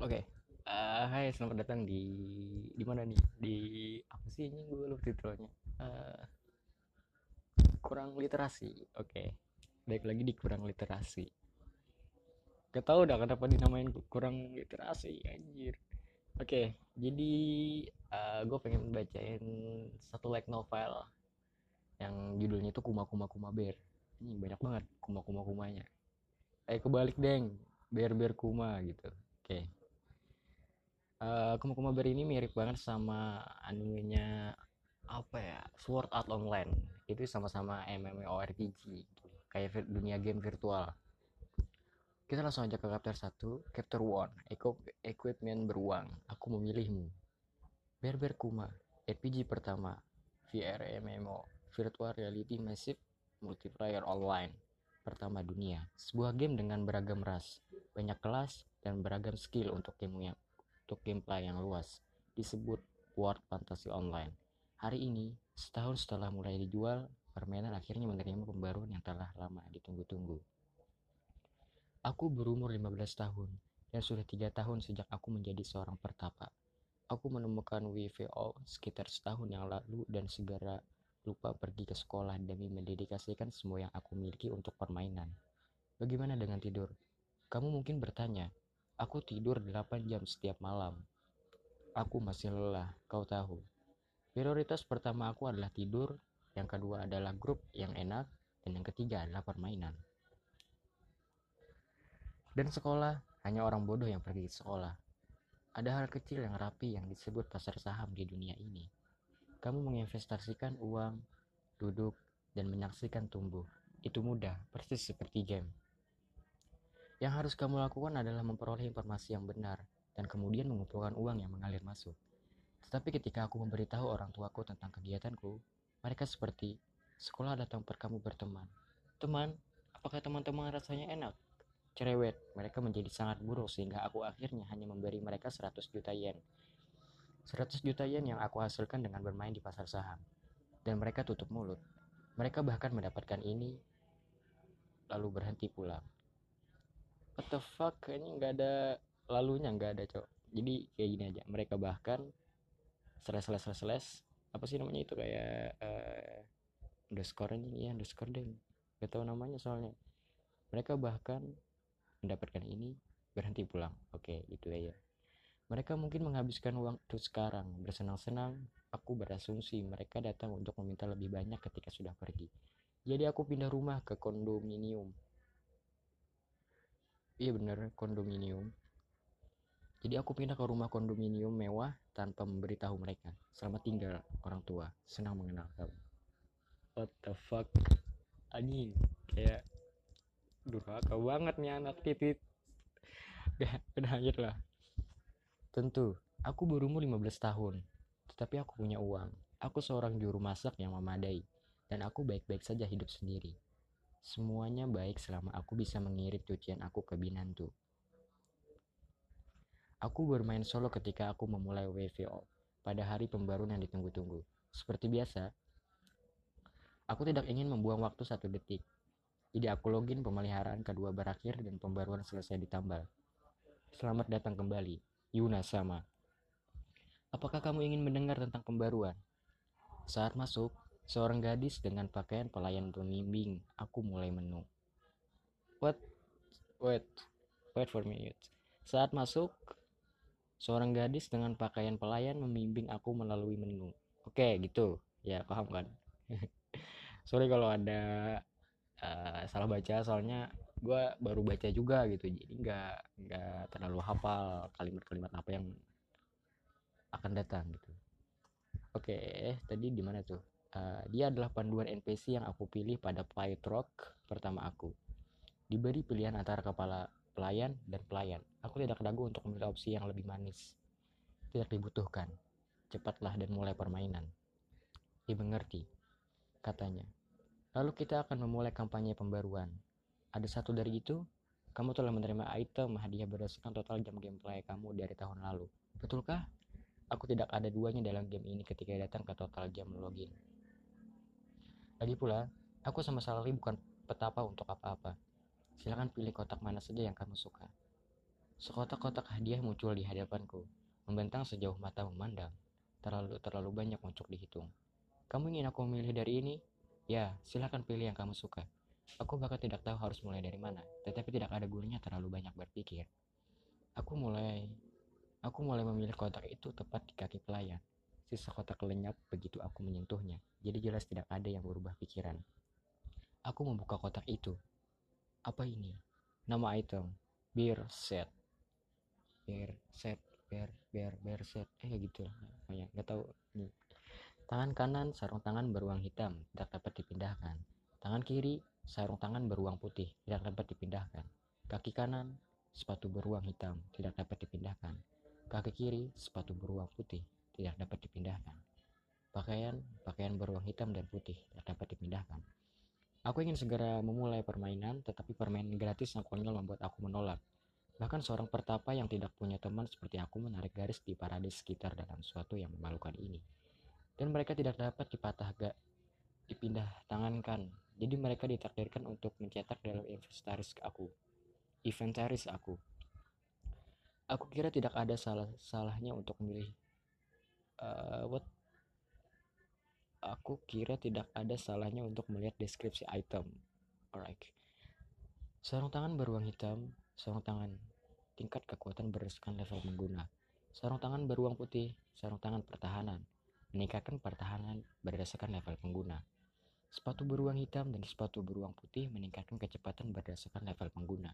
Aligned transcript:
Oke. 0.00 0.16
Eh, 0.64 1.04
hai, 1.12 1.28
selamat 1.28 1.60
datang 1.60 1.84
di 1.84 2.00
di 2.72 2.84
mana 2.88 3.04
nih? 3.04 3.20
Di 3.36 3.56
apa 4.08 4.32
sih 4.32 4.48
ini 4.48 4.64
gue 4.64 4.88
lupa 4.88 5.04
titelnya. 5.04 5.52
Eh, 5.76 6.20
kurang 7.84 8.16
literasi. 8.16 8.80
Oke. 8.96 9.36
Baik 9.84 10.08
lagi 10.08 10.24
di 10.24 10.32
kurang 10.32 10.64
literasi. 10.64 11.28
Gak 12.72 12.80
tau 12.80 13.04
dah 13.04 13.20
kenapa 13.20 13.44
dinamain 13.44 13.92
kurang 14.08 14.56
literasi 14.56 15.20
anjir. 15.28 15.76
Oke, 16.40 16.80
jadi 16.96 17.34
eh, 17.92 18.40
gue 18.48 18.56
pengen 18.56 18.88
bacain 18.96 19.44
satu 20.00 20.32
like 20.32 20.48
novel 20.48 20.96
yang 22.00 22.40
judulnya 22.40 22.72
itu 22.72 22.80
Kuma 22.80 23.04
Kuma 23.04 23.28
Kuma 23.28 23.52
Bear. 23.52 23.76
Ini 24.16 24.32
banyak 24.40 24.60
banget 24.64 24.84
kuma 24.96 25.20
kuma 25.20 25.44
kumanya. 25.44 25.84
Eh 26.64 26.80
kebalik 26.80 27.20
deng, 27.20 27.52
bear 27.92 28.16
bear 28.16 28.32
kuma 28.32 28.80
gitu. 28.80 29.12
Oke. 29.44 29.79
Eh, 31.20 31.54
Kuma 31.60 31.76
Kuma 31.76 31.92
ini 32.00 32.24
mirip 32.24 32.56
banget 32.56 32.80
sama 32.80 33.44
animenya 33.68 34.56
apa 35.04 35.36
ya 35.36 35.60
Sword 35.76 36.08
Art 36.16 36.32
Online. 36.32 36.72
Itu 37.04 37.20
sama-sama 37.28 37.84
MMORPG 37.84 39.04
kayak 39.52 39.84
dunia 39.84 40.16
game 40.16 40.40
virtual. 40.40 40.88
Kita 42.24 42.40
langsung 42.40 42.64
aja 42.64 42.80
ke 42.80 42.88
chapter 42.88 43.12
1 43.12 43.68
chapter 43.68 44.00
1 44.00 44.32
Equip- 44.48 44.96
equipment 45.04 45.68
beruang. 45.68 46.08
Aku 46.32 46.56
memilihmu. 46.56 47.04
Bear 48.00 48.16
Kuma 48.40 48.64
RPG 49.04 49.44
pertama 49.44 49.92
VR 50.48 50.88
MMO 51.04 51.44
Virtual 51.76 52.16
Reality 52.16 52.56
Massive 52.56 52.96
Multiplayer 53.44 54.08
Online 54.08 54.56
pertama 55.04 55.44
dunia. 55.44 55.84
Sebuah 56.00 56.32
game 56.32 56.56
dengan 56.56 56.80
beragam 56.88 57.20
ras 57.20 57.60
banyak 57.92 58.16
kelas 58.24 58.64
dan 58.80 59.04
beragam 59.04 59.36
skill 59.36 59.76
untuk 59.76 60.00
game 60.00 60.32
yang 60.32 60.38
untuk 60.90 61.06
gameplay 61.06 61.46
yang 61.46 61.62
luas 61.62 62.02
disebut 62.34 62.82
World 63.14 63.38
Fantasy 63.46 63.94
Online. 63.94 64.34
Hari 64.82 64.98
ini, 64.98 65.30
setahun 65.54 66.02
setelah 66.02 66.34
mulai 66.34 66.58
dijual, 66.58 67.06
permainan 67.30 67.70
akhirnya 67.78 68.10
menerima 68.10 68.42
pembaruan 68.42 68.90
yang 68.90 68.98
telah 68.98 69.30
lama 69.38 69.62
ditunggu-tunggu. 69.70 70.42
Aku 72.02 72.26
berumur 72.26 72.74
15 72.74 72.90
tahun 73.06 73.54
dan 73.94 74.02
sudah 74.02 74.26
tiga 74.26 74.50
tahun 74.50 74.82
sejak 74.82 75.06
aku 75.14 75.30
menjadi 75.30 75.62
seorang 75.62 75.94
pertapa. 75.94 76.50
Aku 77.06 77.30
menemukan 77.30 77.86
WVO 77.86 78.58
sekitar 78.66 79.06
setahun 79.06 79.46
yang 79.46 79.70
lalu 79.70 80.02
dan 80.10 80.26
segera 80.26 80.82
lupa 81.22 81.54
pergi 81.54 81.86
ke 81.86 81.94
sekolah 81.94 82.34
demi 82.42 82.66
mendedikasikan 82.66 83.54
semua 83.54 83.86
yang 83.86 83.94
aku 83.94 84.18
miliki 84.18 84.50
untuk 84.50 84.74
permainan. 84.74 85.30
Bagaimana 86.02 86.34
dengan 86.34 86.58
tidur? 86.58 86.90
Kamu 87.46 87.78
mungkin 87.78 88.02
bertanya, 88.02 88.50
Aku 89.00 89.24
tidur 89.24 89.64
8 89.64 90.04
jam 90.04 90.20
setiap 90.28 90.60
malam. 90.60 90.92
Aku 91.96 92.20
masih 92.20 92.52
lelah, 92.52 92.92
kau 93.08 93.24
tahu. 93.24 93.64
Prioritas 94.36 94.84
pertama 94.84 95.32
aku 95.32 95.48
adalah 95.48 95.72
tidur, 95.72 96.20
yang 96.52 96.68
kedua 96.68 97.08
adalah 97.08 97.32
grup 97.32 97.64
yang 97.72 97.96
enak, 97.96 98.28
dan 98.60 98.76
yang 98.76 98.84
ketiga 98.84 99.24
adalah 99.24 99.40
permainan. 99.40 99.96
Dan 102.52 102.68
sekolah, 102.68 103.24
hanya 103.48 103.64
orang 103.64 103.88
bodoh 103.88 104.04
yang 104.04 104.20
pergi 104.20 104.44
ke 104.44 104.52
sekolah. 104.60 104.92
Ada 105.80 105.96
hal 105.96 106.12
kecil 106.12 106.44
yang 106.44 106.60
rapi 106.60 107.00
yang 107.00 107.08
disebut 107.08 107.48
pasar 107.48 107.80
saham 107.80 108.12
di 108.12 108.28
dunia 108.28 108.52
ini. 108.60 108.84
Kamu 109.64 109.80
menginvestasikan 109.80 110.76
uang, 110.76 111.16
duduk, 111.80 112.20
dan 112.52 112.68
menyaksikan 112.68 113.32
tumbuh. 113.32 113.64
Itu 114.04 114.20
mudah, 114.20 114.60
persis 114.68 115.08
seperti 115.08 115.40
game. 115.48 115.79
Yang 117.20 117.32
harus 117.36 117.52
kamu 117.52 117.76
lakukan 117.84 118.16
adalah 118.16 118.40
memperoleh 118.40 118.88
informasi 118.88 119.36
yang 119.36 119.44
benar 119.44 119.76
dan 120.16 120.24
kemudian 120.24 120.64
mengumpulkan 120.64 121.12
uang 121.12 121.44
yang 121.44 121.52
mengalir 121.52 121.84
masuk. 121.84 122.16
Tetapi 122.88 123.20
ketika 123.20 123.44
aku 123.44 123.60
memberitahu 123.60 124.08
orang 124.08 124.32
tuaku 124.32 124.64
tentang 124.64 124.88
kegiatanku, 124.88 125.60
mereka 126.00 126.24
seperti, 126.24 126.80
sekolah 127.20 127.60
ada 127.60 127.68
tempat 127.68 128.00
kamu 128.00 128.24
berteman. 128.24 128.64
Teman, 129.20 129.52
apakah 129.92 130.24
teman-teman 130.24 130.72
rasanya 130.72 131.12
enak? 131.12 131.36
Cerewet, 131.92 132.40
mereka 132.56 132.80
menjadi 132.80 133.12
sangat 133.12 133.44
buruk 133.44 133.68
sehingga 133.68 134.00
aku 134.00 134.24
akhirnya 134.24 134.64
hanya 134.72 134.88
memberi 134.88 135.20
mereka 135.20 135.52
100 135.52 135.92
juta 135.92 136.16
yen. 136.16 136.40
100 137.44 137.84
juta 137.84 138.08
yen 138.08 138.32
yang 138.32 138.40
aku 138.40 138.64
hasilkan 138.64 139.04
dengan 139.04 139.20
bermain 139.20 139.52
di 139.52 139.60
pasar 139.60 139.84
saham. 139.84 140.16
Dan 140.80 140.96
mereka 140.96 141.20
tutup 141.20 141.52
mulut. 141.52 141.84
Mereka 142.40 142.64
bahkan 142.64 142.96
mendapatkan 142.96 143.44
ini, 143.44 143.76
lalu 145.12 145.28
berhenti 145.28 145.68
pulang 145.68 146.00
what 147.40 147.48
the 147.48 147.60
fuck 147.80 147.96
kayaknya 148.04 148.36
nggak 148.36 148.52
ada 148.60 148.72
lalunya 149.32 149.72
nggak 149.72 149.96
ada 149.96 150.04
cok. 150.04 150.28
Jadi 150.52 150.84
kayak 150.92 151.08
gini 151.08 151.24
aja 151.32 151.42
mereka 151.48 151.80
bahkan 151.80 152.20
slash 153.24 153.48
slash 153.48 153.64
slash 153.64 153.80
slash 153.80 154.08
apa 154.52 154.68
sih 154.68 154.76
namanya 154.76 155.08
itu 155.08 155.16
kayak 155.16 155.72
uh, 155.80 156.44
underscore 157.08 157.56
ini 157.56 157.88
ya 157.88 157.96
underscore 157.96 158.28
deh. 158.28 158.44
Gak 159.00 159.08
tahu 159.08 159.24
namanya 159.24 159.56
soalnya. 159.56 159.96
Mereka 160.68 161.00
bahkan 161.00 161.40
mendapatkan 162.20 162.60
ini 162.68 162.92
berhenti 163.32 163.64
pulang. 163.64 163.96
Oke 164.12 164.44
itu 164.52 164.68
aja 164.68 164.92
mereka 165.70 165.94
mungkin 165.94 166.26
menghabiskan 166.26 166.74
waktu 166.76 167.16
sekarang. 167.16 167.70
Bersenang-senang 167.80 168.58
aku 168.90 169.16
berasumsi 169.16 169.80
mereka 169.86 170.18
datang 170.20 170.52
untuk 170.58 170.74
meminta 170.82 171.06
lebih 171.08 171.30
banyak 171.30 171.62
ketika 171.62 171.88
sudah 171.88 172.12
pergi. 172.18 172.50
Jadi 173.06 173.24
aku 173.24 173.46
pindah 173.46 173.70
rumah 173.70 174.02
ke 174.02 174.18
kondominium 174.18 175.14
iya 177.40 177.56
bener 177.56 177.88
kondominium. 177.96 178.68
Jadi 180.04 180.14
aku 180.20 180.36
pindah 180.36 180.52
ke 180.52 180.64
rumah 180.64 180.92
kondominium 180.92 181.56
mewah 181.56 181.96
tanpa 182.12 182.44
memberitahu 182.44 183.00
mereka. 183.00 183.32
Selamat 183.56 183.80
tinggal 183.80 184.14
orang 184.44 184.60
tua. 184.68 184.92
Senang 185.08 185.40
mengenal 185.40 185.64
kamu. 185.76 185.96
What 187.00 187.10
the 187.24 187.32
fuck? 187.48 187.68
Anjing. 188.52 188.92
Kayak 189.32 189.64
durhaka 190.68 191.16
banget 191.16 191.56
nih 191.56 191.80
anak 191.80 191.96
titit. 192.04 192.36
Udah 193.56 193.72
udah 193.96 194.10
lanjut 194.20 194.36
lah. 194.36 194.54
Tentu 195.72 196.20
aku 196.44 196.68
berumur 196.68 197.00
15 197.00 197.24
tahun. 197.40 197.74
Tetapi 198.36 198.60
aku 198.60 198.84
punya 198.84 199.00
uang. 199.00 199.32
Aku 199.64 199.80
seorang 199.80 200.20
juru 200.20 200.40
masak 200.40 200.76
yang 200.76 200.92
memadai. 200.92 201.44
Dan 201.88 202.04
aku 202.04 202.20
baik-baik 202.24 202.64
saja 202.64 202.84
hidup 202.84 203.08
sendiri 203.08 203.56
Semuanya 204.20 204.84
baik 204.84 205.16
selama 205.16 205.48
aku 205.56 205.80
bisa 205.80 205.96
mengirit 205.96 206.44
cucian 206.44 206.84
aku 206.84 207.00
ke 207.02 207.16
Binantu. 207.16 207.72
Aku 210.00 210.24
bermain 210.28 210.64
solo 210.64 210.88
ketika 210.88 211.28
aku 211.28 211.44
memulai 211.44 211.84
WVO 211.88 212.44
pada 212.80 213.04
hari 213.04 213.28
pembaruan 213.28 213.76
yang 213.76 213.82
ditunggu-tunggu. 213.84 214.40
Seperti 214.72 215.12
biasa, 215.12 215.52
aku 217.08 217.28
tidak 217.28 217.44
ingin 217.48 217.68
membuang 217.68 218.00
waktu 218.00 218.24
satu 218.24 218.48
detik. 218.48 218.80
Jadi 219.50 219.66
aku 219.66 219.92
login 219.92 220.24
pemeliharaan 220.24 220.80
kedua 220.86 221.12
berakhir 221.12 221.60
dan 221.60 221.76
pembaruan 221.76 222.24
selesai 222.24 222.56
ditambal. 222.56 223.04
Selamat 223.92 224.30
datang 224.30 224.56
kembali, 224.56 225.02
Yuna 225.36 225.60
sama. 225.60 226.00
Apakah 227.34 227.60
kamu 227.60 227.92
ingin 227.92 228.00
mendengar 228.06 228.38
tentang 228.38 228.62
pembaruan? 228.62 229.18
Saat 230.08 230.32
masuk, 230.38 230.72
Seorang 231.10 231.42
gadis 231.42 231.82
dengan 231.82 232.06
pakaian 232.06 232.46
pelayan 232.46 232.94
pembimbing. 232.94 233.58
Aku 233.82 234.06
mulai 234.06 234.30
menu. 234.30 234.62
What? 235.82 235.98
Wait. 236.78 237.02
Wait 237.74 237.90
for 237.90 238.06
me. 238.06 238.30
Saat 238.86 239.10
masuk, 239.10 239.50
seorang 240.62 240.94
gadis 240.94 241.26
dengan 241.26 241.58
pakaian 241.58 241.98
pelayan 241.98 242.38
membimbing 242.38 242.86
aku 242.94 243.10
melalui 243.10 243.58
menu. 243.58 243.90
Oke, 244.22 244.54
gitu. 244.62 245.02
Ya, 245.26 245.42
paham 245.42 245.66
kan? 245.66 245.90
Sorry 247.28 247.50
kalau 247.50 247.74
ada 247.74 248.38
uh, 249.02 249.42
salah 249.50 249.66
baca, 249.66 250.06
soalnya 250.06 250.46
gue 250.78 251.02
baru 251.18 251.42
baca 251.42 251.74
juga 251.74 252.06
gitu. 252.06 252.30
Jadi 252.30 252.54
nggak 252.54 252.94
nggak 253.26 253.62
terlalu 253.74 253.98
hafal 253.98 254.70
kalimat-kalimat 254.78 255.34
apa 255.34 255.58
yang 255.58 255.66
akan 257.18 257.34
datang 257.34 257.66
gitu. 257.74 257.90
Oke, 258.94 259.18
tadi 259.66 259.90
di 259.90 260.02
mana 260.06 260.22
tuh? 260.22 260.49
Uh, 260.70 261.02
dia 261.10 261.34
adalah 261.34 261.50
panduan 261.50 261.90
NPC 261.90 262.38
yang 262.38 262.46
aku 262.46 262.70
pilih 262.70 262.94
pada 263.02 263.26
Flight 263.26 263.58
Rock 263.66 264.14
pertama 264.30 264.62
aku. 264.62 264.94
Diberi 265.66 266.06
pilihan 266.06 266.38
antara 266.38 266.62
kepala 266.62 267.10
pelayan 267.34 267.74
dan 267.90 268.02
pelayan. 268.06 268.42
Aku 268.62 268.78
tidak 268.78 269.02
ragu 269.02 269.26
untuk 269.26 269.42
memilih 269.50 269.74
opsi 269.74 269.98
yang 269.98 270.06
lebih 270.06 270.22
manis. 270.22 270.78
Tidak 271.50 271.66
dibutuhkan. 271.66 272.30
Cepatlah 272.90 273.34
dan 273.34 273.50
mulai 273.50 273.74
permainan. 273.74 274.26
Dimengerti, 275.26 275.86
katanya. 276.62 277.06
Lalu 277.74 277.90
kita 277.94 278.26
akan 278.26 278.46
memulai 278.46 278.70
kampanye 278.70 279.14
pembaruan. 279.14 279.70
Ada 280.30 280.62
satu 280.62 280.70
dari 280.70 281.02
itu, 281.02 281.22
kamu 281.70 281.94
telah 281.94 282.10
menerima 282.14 282.50
item 282.58 282.98
hadiah 282.98 283.26
berdasarkan 283.26 283.74
total 283.74 284.02
jam 284.02 284.18
gameplay 284.18 284.62
kamu 284.66 284.94
dari 284.94 285.14
tahun 285.14 285.42
lalu. 285.42 285.66
Betulkah? 285.98 286.46
Aku 287.10 287.26
tidak 287.26 287.50
ada 287.50 287.66
duanya 287.66 288.02
dalam 288.06 288.30
game 288.30 288.46
ini 288.46 288.62
ketika 288.62 288.94
datang 288.94 289.26
ke 289.26 289.34
total 289.34 289.66
jam 289.74 289.90
login. 289.98 290.30
Lagi 292.00 292.16
pula, 292.16 292.48
aku 292.80 293.04
sama 293.04 293.20
sekali 293.20 293.52
bukan 293.52 293.76
petapa 294.08 294.40
untuk 294.40 294.64
apa-apa. 294.64 295.20
Silahkan 295.76 296.08
pilih 296.08 296.32
kotak 296.32 296.64
mana 296.64 296.80
saja 296.80 297.04
yang 297.04 297.12
kamu 297.12 297.36
suka. 297.36 297.68
Sekotak-kotak 298.56 299.28
hadiah 299.28 299.60
muncul 299.60 299.92
di 299.92 300.08
hadapanku, 300.08 300.64
membentang 301.04 301.44
sejauh 301.44 301.76
mata 301.76 302.08
memandang. 302.08 302.48
Terlalu 303.04 303.36
terlalu 303.44 303.84
banyak 303.84 304.00
untuk 304.00 304.32
dihitung. 304.32 304.72
Kamu 305.28 305.52
ingin 305.52 305.68
aku 305.68 305.84
memilih 305.84 306.16
dari 306.16 306.40
ini? 306.40 306.54
Ya, 307.04 307.36
silahkan 307.44 307.84
pilih 307.84 308.08
yang 308.08 308.16
kamu 308.16 308.32
suka. 308.32 308.64
Aku 309.20 309.36
bahkan 309.36 309.60
tidak 309.60 309.84
tahu 309.84 310.00
harus 310.00 310.24
mulai 310.24 310.40
dari 310.40 310.56
mana, 310.56 310.80
tetapi 311.04 311.28
tidak 311.28 311.52
ada 311.52 311.68
gunanya 311.68 312.00
terlalu 312.00 312.32
banyak 312.32 312.56
berpikir. 312.56 313.04
Aku 313.92 314.16
mulai 314.16 314.72
aku 315.44 315.60
mulai 315.60 315.84
memilih 315.84 316.16
kotak 316.16 316.48
itu 316.48 316.72
tepat 316.72 317.04
di 317.04 317.12
kaki 317.12 317.44
pelayan. 317.44 317.84
Sisa 318.30 318.54
kotak 318.54 318.78
lenyap 318.86 319.18
begitu 319.26 319.58
aku 319.58 319.82
menyentuhnya, 319.82 320.38
jadi 320.62 320.78
jelas 320.78 321.02
tidak 321.02 321.26
ada 321.26 321.50
yang 321.50 321.66
berubah 321.66 321.98
pikiran. 321.98 322.38
Aku 323.42 323.66
membuka 323.66 323.98
kotak 323.98 324.22
itu. 324.30 324.54
Apa 325.42 325.66
ini? 325.66 325.98
Nama 326.46 326.78
item, 326.78 327.10
beer 327.50 327.82
set. 327.90 328.30
Beer 329.42 329.74
set, 329.90 330.22
beer, 330.46 330.70
beer, 330.94 331.18
beer 331.18 331.42
set. 331.42 331.66
Eh 331.82 331.90
gitu 331.98 332.22
pokoknya 332.70 332.86
nggak 332.94 333.06
tahu. 333.10 333.26
Nih. 333.58 333.74
Tangan 334.46 334.70
kanan 334.78 335.10
sarung 335.10 335.42
tangan 335.42 335.74
beruang 335.74 335.98
hitam, 335.98 336.38
tidak 336.54 336.70
dapat 336.78 337.02
dipindahkan. 337.02 337.56
Tangan 337.98 338.22
kiri 338.22 338.62
sarung 338.86 339.18
tangan 339.18 339.50
beruang 339.50 339.74
putih, 339.82 340.06
tidak 340.22 340.46
dapat 340.46 340.70
dipindahkan. 340.70 341.26
Kaki 341.66 341.90
kanan 341.90 342.38
sepatu 342.70 343.10
beruang 343.10 343.42
hitam, 343.42 343.82
tidak 343.90 344.14
dapat 344.14 344.46
dipindahkan. 344.46 344.94
Kaki 345.50 345.74
kiri 345.74 346.14
sepatu 346.14 346.54
beruang 346.54 346.86
putih, 346.94 347.26
tidak 347.54 347.76
dapat 347.76 347.99
dipindahkan. 348.20 348.56
Pakaian 349.32 349.80
pakaian 350.04 350.36
beruang 350.36 350.60
hitam 350.68 350.92
dan 350.92 351.08
putih, 351.08 351.40
tidak 351.48 351.72
dapat 351.72 351.96
dipindahkan. 351.96 352.44
Aku 353.24 353.40
ingin 353.40 353.56
segera 353.56 353.96
memulai 354.04 354.44
permainan, 354.44 355.00
tetapi 355.00 355.32
permainan 355.32 355.80
gratis 355.80 356.12
yang 356.12 356.24
konyol 356.28 356.60
membuat 356.60 356.84
aku 356.84 357.00
menolak. 357.00 357.40
Bahkan 357.96 358.20
seorang 358.20 358.48
pertapa 358.48 358.92
yang 358.92 359.08
tidak 359.08 359.32
punya 359.40 359.56
teman 359.56 359.88
seperti 359.88 360.20
aku 360.20 360.40
menarik 360.40 360.72
garis 360.72 361.00
di 361.00 361.16
paradis 361.16 361.64
sekitar 361.64 361.96
dalam 361.96 362.20
suatu 362.20 362.60
yang 362.60 362.72
memalukan 362.76 363.12
ini. 363.16 363.40
Dan 364.16 364.32
mereka 364.32 364.52
tidak 364.52 364.76
dapat 364.76 365.08
dipatah 365.08 365.48
gak 365.56 365.76
dipindah 366.48 366.88
tangankan. 367.08 367.72
Jadi 367.96 368.14
mereka 368.16 368.48
ditakdirkan 368.48 369.04
untuk 369.04 369.36
mencetak 369.40 369.80
dalam 369.84 370.04
inventaris 370.08 370.76
aku. 370.80 371.08
Inventaris 371.84 372.48
aku. 372.48 372.76
Aku 374.32 374.48
kira 374.48 374.72
tidak 374.72 374.96
ada 374.96 375.16
salah 375.20 375.48
salahnya 375.60 376.16
untuk 376.16 376.40
memilih 376.40 376.72
uh, 377.80 378.24
what 378.28 378.44
aku 380.20 380.60
kira 380.68 381.00
tidak 381.00 381.32
ada 381.32 381.56
salahnya 381.56 382.04
untuk 382.04 382.28
melihat 382.28 382.54
deskripsi 382.60 383.08
item. 383.08 383.48
Alright. 384.12 384.40
Sarung 385.60 385.92
tangan 385.92 386.16
beruang 386.16 386.44
hitam, 386.44 386.92
sarung 387.16 387.44
tangan 387.44 387.72
tingkat 388.36 388.64
kekuatan 388.64 389.12
berdasarkan 389.12 389.60
level 389.60 389.80
pengguna. 389.84 390.24
Sarung 390.72 390.96
tangan 390.96 391.28
beruang 391.28 391.56
putih, 391.58 391.92
sarung 392.16 392.40
tangan 392.40 392.64
pertahanan, 392.64 393.20
meningkatkan 393.76 394.16
pertahanan 394.22 394.80
berdasarkan 395.04 395.52
level 395.52 395.76
pengguna. 395.80 396.24
Sepatu 396.90 397.22
beruang 397.22 397.60
hitam 397.60 397.92
dan 397.94 398.02
sepatu 398.02 398.42
beruang 398.42 398.74
putih 398.74 399.12
meningkatkan 399.12 399.60
kecepatan 399.60 400.10
berdasarkan 400.10 400.66
level 400.66 400.88
pengguna. 400.90 401.30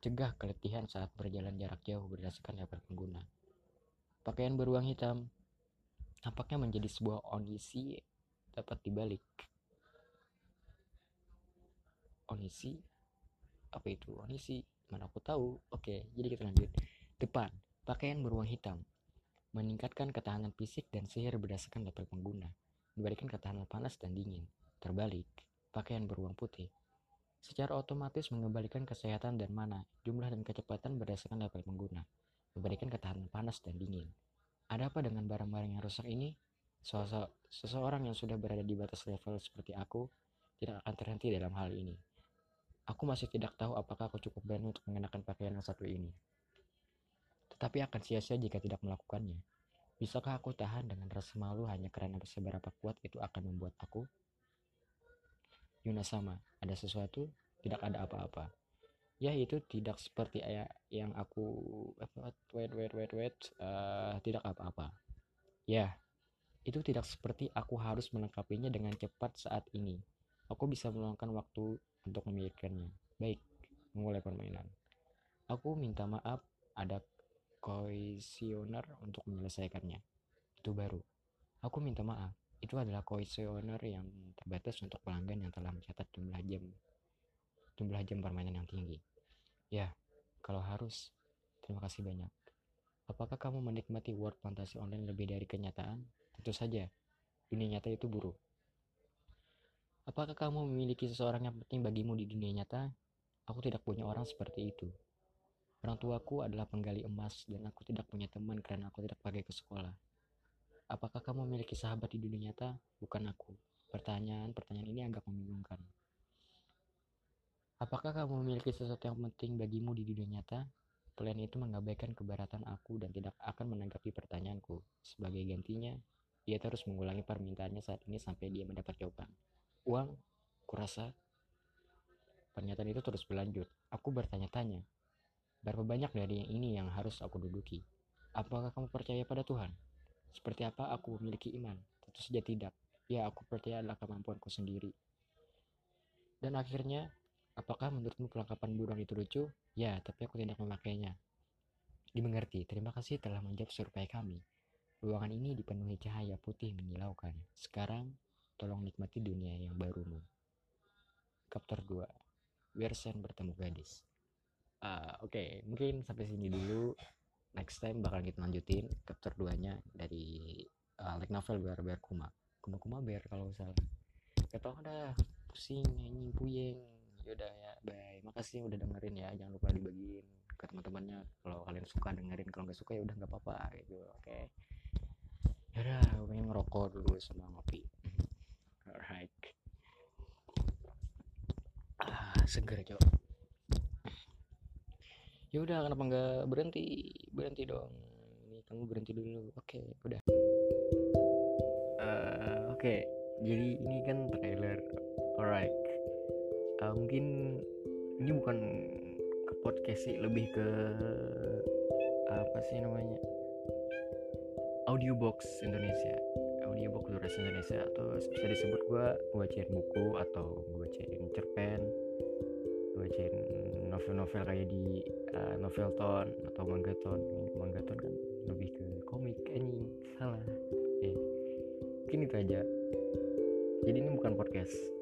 Cegah 0.00 0.38
keletihan 0.38 0.86
saat 0.86 1.10
berjalan 1.18 1.58
jarak 1.58 1.82
jauh 1.82 2.06
berdasarkan 2.06 2.64
level 2.64 2.78
pengguna. 2.86 3.20
Pakaian 4.22 4.54
beruang 4.54 4.86
hitam 4.86 5.32
Nampaknya 6.20 6.60
menjadi 6.60 6.88
sebuah 6.88 7.32
onisi 7.32 7.96
dapat 8.52 8.78
dibalik. 8.84 9.24
Onisi? 12.28 12.76
Apa 13.72 13.86
itu 13.88 14.20
onisi? 14.20 14.60
Mana 14.92 15.08
aku 15.08 15.22
tahu. 15.22 15.56
Oke, 15.72 16.10
jadi 16.12 16.28
kita 16.36 16.44
lanjut. 16.44 16.70
Depan, 17.16 17.48
pakaian 17.88 18.20
beruang 18.20 18.46
hitam. 18.46 18.84
Meningkatkan 19.56 20.14
ketahanan 20.14 20.52
fisik 20.54 20.86
dan 20.92 21.08
sihir 21.08 21.40
berdasarkan 21.40 21.88
level 21.88 22.06
pengguna. 22.06 22.52
Diberikan 22.94 23.26
ketahanan 23.26 23.64
panas 23.64 23.96
dan 23.96 24.12
dingin. 24.12 24.44
Terbalik, 24.78 25.26
pakaian 25.72 26.04
beruang 26.04 26.36
putih. 26.36 26.68
Secara 27.40 27.72
otomatis 27.72 28.28
mengembalikan 28.28 28.84
kesehatan 28.84 29.40
dan 29.40 29.50
mana, 29.56 29.88
jumlah 30.04 30.28
dan 30.28 30.44
kecepatan 30.44 31.00
berdasarkan 31.00 31.40
level 31.40 31.64
pengguna. 31.64 32.04
Memberikan 32.52 32.92
ketahanan 32.92 33.32
panas 33.32 33.64
dan 33.64 33.80
dingin. 33.80 34.12
Ada 34.70 34.86
apa 34.86 35.02
dengan 35.02 35.26
barang-barang 35.26 35.66
yang 35.66 35.82
rusak 35.82 36.06
ini? 36.06 36.30
Seseorang 37.50 38.06
yang 38.06 38.14
sudah 38.14 38.38
berada 38.38 38.62
di 38.62 38.78
batas 38.78 39.02
level 39.10 39.42
seperti 39.42 39.74
aku 39.74 40.06
tidak 40.62 40.78
akan 40.86 40.94
terhenti 40.94 41.26
dalam 41.34 41.50
hal 41.58 41.74
ini. 41.74 41.98
Aku 42.86 43.02
masih 43.04 43.26
tidak 43.26 43.58
tahu 43.58 43.74
apakah 43.74 44.06
aku 44.06 44.22
cukup 44.22 44.46
berani 44.46 44.70
untuk 44.70 44.86
mengenakan 44.86 45.26
pakaian 45.26 45.52
yang 45.54 45.66
satu 45.66 45.82
ini. 45.82 46.14
Tetapi 47.50 47.82
akan 47.90 48.00
sia-sia 48.00 48.38
jika 48.38 48.62
tidak 48.62 48.78
melakukannya. 48.86 49.42
Bisakah 49.98 50.38
aku 50.38 50.54
tahan 50.54 50.88
dengan 50.88 51.10
rasa 51.10 51.36
malu 51.36 51.66
hanya 51.68 51.90
karena 51.92 52.16
seberapa 52.24 52.72
kuat 52.80 52.96
itu 53.02 53.20
akan 53.20 53.42
membuat 53.52 53.74
aku? 53.82 54.06
Yuna 55.84 56.06
sama, 56.06 56.38
ada 56.62 56.72
sesuatu, 56.72 57.28
tidak 57.60 57.82
ada 57.84 58.06
apa-apa 58.06 58.59
ya 59.20 59.36
itu 59.36 59.60
tidak 59.68 60.00
seperti 60.00 60.40
yang 60.88 61.12
aku 61.12 61.44
wait 62.56 62.72
wait 62.72 62.92
wait 62.96 63.12
wait 63.12 63.36
uh, 63.60 64.16
tidak 64.24 64.40
apa-apa. 64.42 64.96
Ya 65.68 66.00
itu 66.64 66.80
tidak 66.80 67.04
seperti 67.04 67.52
aku 67.52 67.76
harus 67.76 68.08
melengkapinya 68.16 68.72
dengan 68.72 68.96
cepat 68.96 69.36
saat 69.36 69.68
ini. 69.76 70.00
Aku 70.48 70.66
bisa 70.66 70.88
meluangkan 70.88 71.30
waktu 71.36 71.76
untuk 72.08 72.24
memikirkannya. 72.26 72.90
Baik 73.20 73.38
memulai 73.92 74.24
permainan. 74.24 74.64
Aku 75.52 75.76
minta 75.76 76.08
maaf 76.08 76.40
ada 76.72 77.04
koisioner 77.60 78.82
untuk 79.04 79.22
menyelesaikannya. 79.28 80.00
Itu 80.56 80.72
baru. 80.72 80.98
Aku 81.60 81.84
minta 81.84 82.00
maaf 82.00 82.32
itu 82.60 82.76
adalah 82.76 83.04
koisioner 83.04 83.80
yang 83.84 84.04
terbatas 84.36 84.80
untuk 84.80 85.00
pelanggan 85.04 85.44
yang 85.48 85.52
telah 85.52 85.72
mencatat 85.72 86.08
jumlah 86.12 86.40
jam 86.44 86.64
jumlah 87.80 88.04
jam 88.04 88.20
permainan 88.20 88.60
yang 88.60 88.68
tinggi 88.68 89.00
Ya, 89.70 89.94
kalau 90.42 90.58
harus, 90.66 91.14
terima 91.62 91.78
kasih 91.78 92.02
banyak. 92.02 92.26
Apakah 93.06 93.38
kamu 93.38 93.62
menikmati 93.62 94.10
world 94.10 94.34
fantasi 94.42 94.82
online 94.82 95.06
lebih 95.06 95.30
dari 95.30 95.46
kenyataan? 95.46 96.02
Tentu 96.34 96.50
saja, 96.50 96.90
dunia 97.46 97.78
nyata 97.78 97.86
itu 97.86 98.10
buruk. 98.10 98.34
Apakah 100.10 100.34
kamu 100.34 100.66
memiliki 100.74 101.06
seseorang 101.06 101.46
yang 101.46 101.54
penting 101.54 101.86
bagimu 101.86 102.18
di 102.18 102.26
dunia 102.26 102.50
nyata? 102.50 102.90
Aku 103.46 103.62
tidak 103.62 103.86
punya 103.86 104.02
orang 104.02 104.26
seperti 104.26 104.74
itu. 104.74 104.90
Orang 105.86 106.02
tuaku 106.02 106.42
adalah 106.42 106.66
penggali 106.66 107.06
emas 107.06 107.46
dan 107.46 107.62
aku 107.70 107.86
tidak 107.86 108.10
punya 108.10 108.26
teman 108.26 108.58
karena 108.58 108.90
aku 108.90 109.06
tidak 109.06 109.22
pakai 109.22 109.46
ke 109.46 109.54
sekolah. 109.54 109.94
Apakah 110.90 111.22
kamu 111.22 111.46
memiliki 111.46 111.78
sahabat 111.78 112.10
di 112.10 112.18
dunia 112.18 112.50
nyata? 112.50 112.74
Bukan 112.98 113.22
aku. 113.30 113.54
Pertanyaan-pertanyaan 113.86 114.90
ini 114.90 115.06
agak 115.06 115.22
membingungkan. 115.30 115.78
Apakah 117.80 118.12
kamu 118.12 118.44
memiliki 118.44 118.76
sesuatu 118.76 119.08
yang 119.08 119.16
penting 119.16 119.56
bagimu 119.56 119.96
di 119.96 120.04
dunia 120.04 120.28
nyata? 120.28 120.68
Pelayan 121.16 121.40
itu 121.40 121.56
mengabaikan 121.56 122.12
keberatan 122.12 122.60
aku 122.68 123.00
dan 123.00 123.08
tidak 123.08 123.32
akan 123.40 123.72
menanggapi 123.72 124.12
pertanyaanku. 124.12 124.84
Sebagai 125.00 125.40
gantinya, 125.48 125.96
dia 126.44 126.60
terus 126.60 126.84
mengulangi 126.84 127.24
permintaannya 127.24 127.80
saat 127.80 128.04
ini 128.04 128.20
sampai 128.20 128.52
dia 128.52 128.68
mendapat 128.68 129.00
jawaban. 129.00 129.32
Uang? 129.88 130.12
Kurasa? 130.68 131.08
Pernyataan 132.52 132.92
itu 132.92 133.00
terus 133.00 133.24
berlanjut. 133.24 133.64
Aku 133.88 134.12
bertanya-tanya, 134.12 134.84
berapa 135.64 135.80
banyak 135.80 136.12
dari 136.12 136.44
yang 136.44 136.48
ini 136.52 136.68
yang 136.76 136.92
harus 136.92 137.24
aku 137.24 137.40
duduki? 137.40 137.80
Apakah 138.36 138.76
kamu 138.76 138.92
percaya 138.92 139.24
pada 139.24 139.40
Tuhan? 139.40 139.72
Seperti 140.36 140.68
apa 140.68 140.92
aku 140.92 141.16
memiliki 141.16 141.48
iman? 141.56 141.80
Tentu 142.04 142.20
saja 142.20 142.44
tidak. 142.44 142.76
Ya, 143.08 143.24
aku 143.24 143.48
percaya 143.48 143.80
adalah 143.80 143.96
kemampuanku 143.96 144.52
sendiri. 144.52 144.92
Dan 146.44 146.60
akhirnya, 146.60 147.08
Apakah 147.60 147.92
menurutmu 147.92 148.32
perlengkapan 148.32 148.72
burung 148.72 148.96
itu 148.96 149.12
lucu? 149.12 149.42
Ya, 149.76 150.00
tapi 150.00 150.24
aku 150.24 150.40
tidak 150.40 150.56
memakainya. 150.56 151.12
Dimengerti, 152.08 152.64
terima 152.64 152.88
kasih 152.88 153.20
telah 153.20 153.44
menjawab 153.44 153.68
survei 153.68 154.08
kami. 154.08 154.40
Ruangan 155.04 155.28
ini 155.28 155.52
dipenuhi 155.52 156.00
cahaya 156.00 156.40
putih 156.40 156.72
menyilaukan. 156.72 157.36
Sekarang, 157.52 158.16
tolong 158.56 158.80
nikmati 158.80 159.20
dunia 159.20 159.60
yang 159.60 159.76
barumu. 159.76 160.24
Chapter 161.52 161.84
2 161.84 162.80
Wersen 162.80 163.20
bertemu 163.20 163.52
gadis 163.58 164.06
uh, 164.80 165.18
Oke, 165.20 165.34
okay. 165.34 165.48
mungkin 165.68 166.06
sampai 166.06 166.30
sini 166.30 166.48
dulu. 166.48 166.96
Next 167.50 167.82
time 167.82 167.98
bakal 167.98 168.22
kita 168.22 168.40
lanjutin 168.40 168.86
chapter 169.02 169.34
2-nya 169.34 169.74
dari 169.90 170.62
uh, 171.02 171.18
like 171.18 171.34
novel 171.34 171.60
Bear 171.60 171.82
Bear 171.84 172.00
Kuma. 172.00 172.30
Kuma 172.62 172.80
Kuma 172.80 173.02
Bear 173.04 173.20
kalau 173.26 173.52
salah. 173.52 173.74
Tau 174.48 174.78
dah, 174.80 175.12
pusing, 175.50 175.84
anjing, 176.06 176.30
puyeng 176.32 176.99
yaudah 177.30 177.46
ya. 177.46 177.72
Bye. 177.86 178.18
Makasih 178.26 178.66
udah 178.66 178.74
dengerin 178.74 179.14
ya. 179.14 179.28
Jangan 179.38 179.52
lupa 179.54 179.70
dibagiin 179.70 180.26
ke 180.58 180.64
teman-temannya. 180.66 181.22
Kalau 181.46 181.62
kalian 181.62 181.86
suka 181.86 182.10
dengerin. 182.10 182.48
Kalau 182.50 182.66
nggak 182.66 182.78
suka 182.78 182.98
ya 182.98 183.02
udah 183.06 183.14
nggak 183.14 183.30
apa-apa. 183.30 183.56
Gitu 183.78 183.94
oke. 184.02 184.18
Okay. 184.26 184.42
yaudah 185.70 186.02
gue 186.02 186.26
pengen 186.26 186.46
ngerokok 186.50 186.86
dulu 186.98 187.14
sama 187.22 187.46
ngopi. 187.54 187.86
Alright. 188.90 189.30
Ah 192.02 192.34
seger 192.50 192.82
cok. 192.82 193.02
Ya 195.54 195.58
udah 195.62 195.86
kenapa 195.86 196.02
nggak 196.02 196.34
berhenti? 196.50 197.14
Berhenti 197.30 197.62
dong. 197.70 197.94
Ini 198.50 198.66
kamu 198.66 198.82
berhenti 198.90 199.12
dulu. 199.14 199.54
Oke 199.54 199.94
udah. 200.02 200.20
Uh, 202.02 202.74
oke. 202.74 202.94
Jadi 203.40 203.68
ini 203.78 203.96
kan 204.02 204.26
trailer. 204.34 204.82
Alright 205.38 205.89
uh, 206.82 206.92
mungkin 206.96 207.56
ini 208.20 208.30
bukan 208.36 208.58
ke 209.48 209.54
podcast 209.64 210.04
sih 210.04 210.16
lebih 210.20 210.48
ke 210.52 210.66
apa 212.30 212.58
sih 212.70 212.78
namanya 212.78 213.18
audiobox 214.90 215.62
Indonesia. 215.62 216.18
Audiobook 216.66 217.06
durasi 217.10 217.38
Indonesia. 217.42 217.86
Atau 217.94 218.18
bisa 218.18 218.46
disebut 218.46 218.80
gue 218.90 219.06
bacain 219.38 219.70
buku 219.70 220.18
atau 220.18 220.66
bacain 220.78 221.30
cerpen 221.30 221.82
bacain 222.98 223.32
novel-novel 223.88 224.44
kayak 224.44 224.68
di 224.68 225.00
uh, 225.32 225.56
novel 225.56 225.88
ton 225.94 226.26
atau 226.52 226.62
manggaton. 226.66 227.20
Manggaton 227.54 227.96
kan 227.96 228.14
lebih 228.50 228.68
ke 228.74 228.84
komik 229.06 229.38
anjing. 229.54 229.88
Salah. 230.18 230.42
Eh 231.06 231.16
mungkin 232.04 232.26
itu 232.26 232.34
aja. 232.34 232.60
Jadi 233.86 233.96
ini 233.96 234.10
bukan 234.12 234.34
podcast 234.34 234.99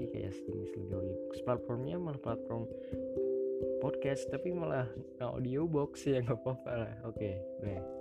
tapi 0.00 0.16
kayak 0.16 0.32
sejenis 0.32 0.72
lebih 0.80 0.96
audio 0.96 1.16
platformnya 1.44 2.00
malah 2.00 2.16
platform 2.24 2.64
podcast 3.84 4.32
tapi 4.32 4.48
malah 4.48 4.88
audio 5.20 5.68
box 5.68 6.08
ya 6.08 6.24
nggak 6.24 6.40
apa-apa 6.40 6.72
lah. 6.72 6.94
Oke 7.04 7.20
okay, 7.20 7.99